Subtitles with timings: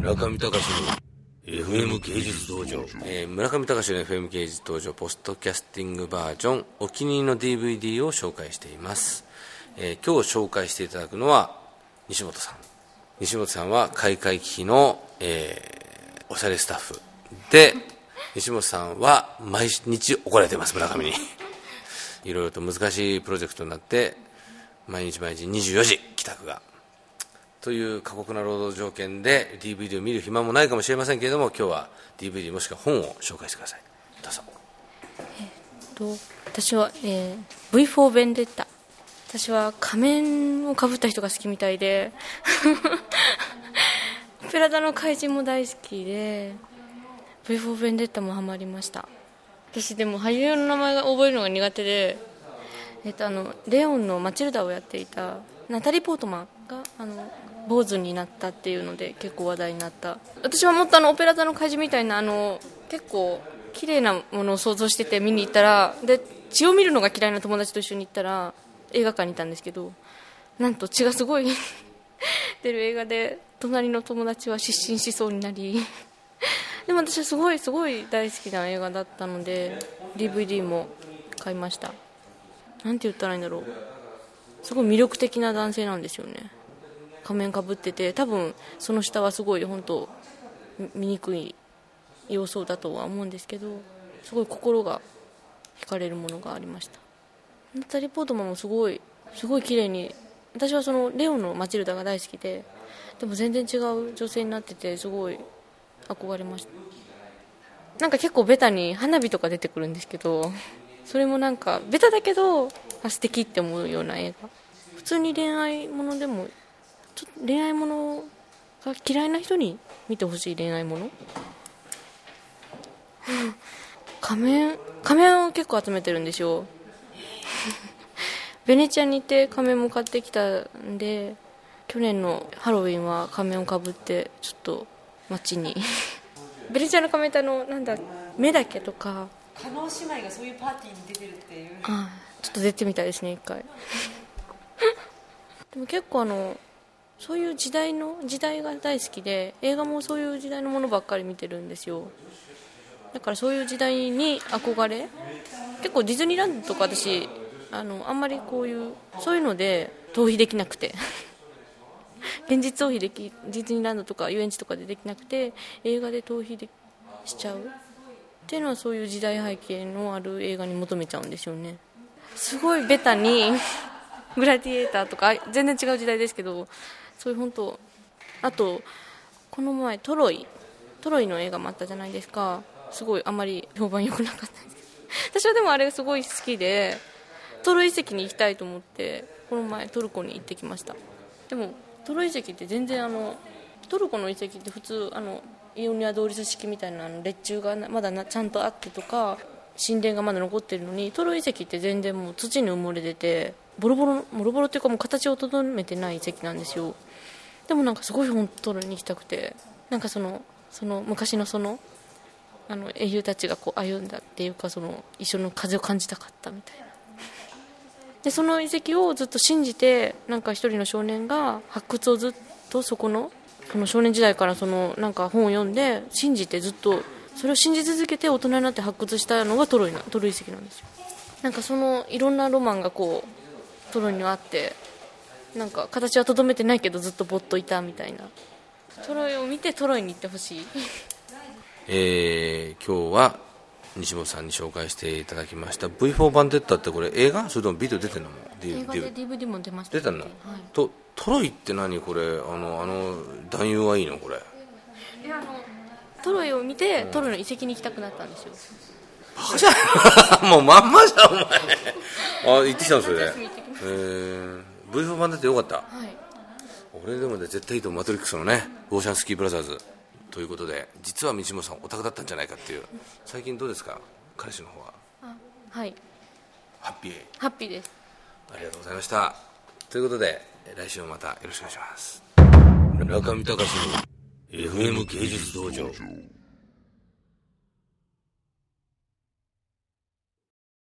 [0.00, 0.56] 村上隆の
[1.44, 9.26] FM 芸術道場、えー村上隆の FM 芸術道場ポストキャスティングバージョンお気に入りの DVD を紹介しています、
[9.76, 11.54] えー今日紹介していただくのは
[12.08, 12.54] 西本さん。
[13.20, 16.98] 西本さんは開会機の、えーおしゃれスタッフ。
[17.50, 17.74] で
[18.34, 21.12] 西本さんは毎日怒られてます村上に。
[22.24, 24.16] いろいろと難しいプロジェクトになって
[24.88, 26.62] 毎日毎日24時帰宅が。
[27.60, 33.80] という過酷な労働条件で DVD を見る暇もないかもしれませんけれども今日は DVD もしくは本を紹介してください。
[34.22, 34.42] どうぞ。
[35.40, 38.66] えっと私は、えー V4 ベンデッタ。
[39.28, 42.10] 私は仮面をかぶった人が好きみたいで
[44.44, 46.52] オペラ座の怪人も大好きで
[47.46, 49.08] V4 ベンデッタもハマりました。
[49.70, 52.18] 私でも俳優の名前が覚えるのが苦手で、
[53.04, 55.36] えっと、あのレオンのマチルダをやっていた
[55.68, 57.30] ナタリー・ポートマンがあの
[57.70, 60.18] 坊主になったっていうので結構話題になった。
[60.42, 63.40] 私はもっとあのオペラ座の怪人みたいなあの結構
[63.72, 68.52] 綺麗なものを想像してて見に行ったらで血を見るのが嫌いな友達と一緒に行ったら
[68.92, 69.92] 映画館にいたんですけど
[70.58, 71.46] なんと血がすごい
[72.64, 75.80] 出る映画で隣の友達は失神しそうになり。
[76.88, 79.78] でも私はすごいすごい大好きな映画だったので
[80.16, 80.88] DVD も
[81.38, 81.92] 買いました。
[82.82, 83.64] なんて言ったらいいんだろう。
[84.64, 86.50] すごい魅力的な男性なんですよね。
[87.24, 90.08] 仮面かぶってて多分その下はすごい本当
[90.94, 91.54] み醜い
[92.28, 93.80] 様相だとは思うんですけど
[94.22, 95.00] すごい心が
[95.80, 96.98] 惹かれるものがありました。
[97.74, 99.00] ナタリー・ポートマンもすごい
[99.34, 100.14] すごい綺麗に
[100.54, 102.64] 私はそのレオのマチルダが大好きで
[103.18, 105.38] でも全然違う女性になっててすごい
[106.08, 106.70] 憧れました。
[108.00, 110.50] なんか結構ベタに花火とか出てくるんですけど
[111.04, 112.68] それもなんかベタだけど
[113.02, 114.48] あ素敵って思うような映画。
[114.96, 116.46] 普通に恋愛ものでも
[117.20, 118.24] ちょっと恋愛もの
[118.82, 121.10] が嫌いな人に見てほしい恋愛もの
[124.22, 126.64] 仮面仮面を結構集めてるんですよ。
[128.64, 131.34] ベネチアに行って仮面も買ってきたんで
[131.88, 134.86] 去年のハロウィンは仮面をかぶってちょっと
[135.28, 135.76] 街に。
[136.72, 137.98] ベネチアの仮面ってあのなんだ
[138.38, 139.28] 目だけとか。
[139.60, 141.70] 加納姉妹がそういうパーティーに出てるっていう。
[141.82, 142.08] あ
[142.40, 143.62] ちょっと出てみたいですね一回。
[145.72, 146.56] でも結構あの
[147.20, 152.10] そういう時代の時代が大好きで映画もそういう時代のものばっかり見てるんですよ。
[153.12, 155.08] だからそういう時代に憧れ
[155.82, 157.28] 結構ディズニーランドとか私
[157.70, 160.94] あのあんまりこういうそういうので逃避できなくて。
[162.46, 165.54] 現実逃避できディズニーランドとか遊園地とかでできなくて
[165.84, 166.68] 映画で逃避で
[167.24, 167.58] しちゃう。
[167.58, 167.62] っ
[168.46, 171.76] ていうのはそういう時代背景のある映画に求めちゃうんですよね。
[172.34, 173.52] すごいベタに
[174.36, 176.68] グラディエーターとか全然違う時代ですけど
[177.20, 177.78] そういう本当
[178.40, 178.80] あと
[179.50, 180.46] この前トロイ
[181.02, 182.62] トロイの映画もあったじゃないですか。
[182.90, 185.30] すごいあまり評判良くなかったです。
[185.38, 186.96] 私はでもあれすごい好きで
[187.62, 190.96] トロイ遺跡に行きたいと思ってこの前トルコに行ってきました。
[191.50, 191.74] でも
[192.06, 193.36] トロイ遺跡って全然あの
[193.90, 195.42] トルコの遺跡って普通あの
[195.76, 199.36] イオニア同率式みたいなの列柱がまだなちゃんとあってとか
[199.76, 206.94] 神殿がまだ残ってるのにトロイ遺跡って全然もう土に埋もれててボロボロボロボロっていうかもう形を整めてない遺跡なんですよ。
[207.68, 209.54] でもなんかすごい本当に行きたくて。
[209.90, 211.78] なんかそのその昔のその
[212.68, 216.86] あの英雄たちがこう歩んだっていうかその一緒の風を感じたかったみたいな。
[218.22, 222.34] でその遺跡をずっと信じてなんか一人の少年が発掘をずっ
[222.70, 223.32] とそこの
[223.72, 227.02] その少年時代からそのなんか本を読んで信じてずっと
[227.34, 230.86] それを信じ続けて大人になって発掘したのがトロイなトロイ遺跡なんですよ。
[231.42, 233.39] なんかそのいろんなロマンがこう
[233.90, 234.74] トロイにはあって
[235.54, 238.18] なんか形はとどめてないけどずっとぼっといたみたいな。
[239.06, 240.66] トロイを見てトロイに行ってほしい。
[241.88, 243.36] えー今日は
[243.96, 245.88] 西本さんに紹介していただきました。
[245.88, 247.50] V4 バンデッタってこれ映画？
[247.50, 248.36] それともビデオ出てんのも？
[248.62, 250.28] 映画で DVD も出ました出たの、はい。
[250.72, 252.22] とトロイって何これ？
[252.22, 253.16] あのあの
[253.50, 254.36] 男優はいいのこれ？
[255.26, 255.44] であの
[256.22, 258.52] トロイを見てトロイの遺跡に行きたくなったんですよ。
[259.36, 259.76] バカじゃな
[260.46, 260.46] い？
[260.50, 261.42] もうまんまじゃんお前。
[261.42, 261.46] あ
[262.66, 263.16] 行ってきたのそれ。
[263.18, 263.59] で夏休み行って。
[263.59, 264.62] きまえー、
[264.92, 265.76] V4 バンデッタよかった。
[265.76, 266.16] はい。
[267.04, 268.00] 俺でもね絶対いいと思う。
[268.00, 269.78] マトリックスのねオーシャンスキーブラザーズ。
[270.30, 272.82] ということで実は道本さんオタクだったんじゃないかっていう。
[273.24, 274.00] 最近どうですか？
[274.36, 274.92] 彼氏の方は。
[275.22, 275.34] あ
[275.70, 275.94] はい。
[276.80, 277.12] ハッピー。
[277.38, 277.90] ハッピーです。
[278.54, 279.34] ありがとうございました。
[279.88, 280.40] ということで
[280.76, 282.22] 来週もまたよろしくお願いします。
[282.98, 283.64] 村上隆の
[284.50, 285.90] FM 芸術道場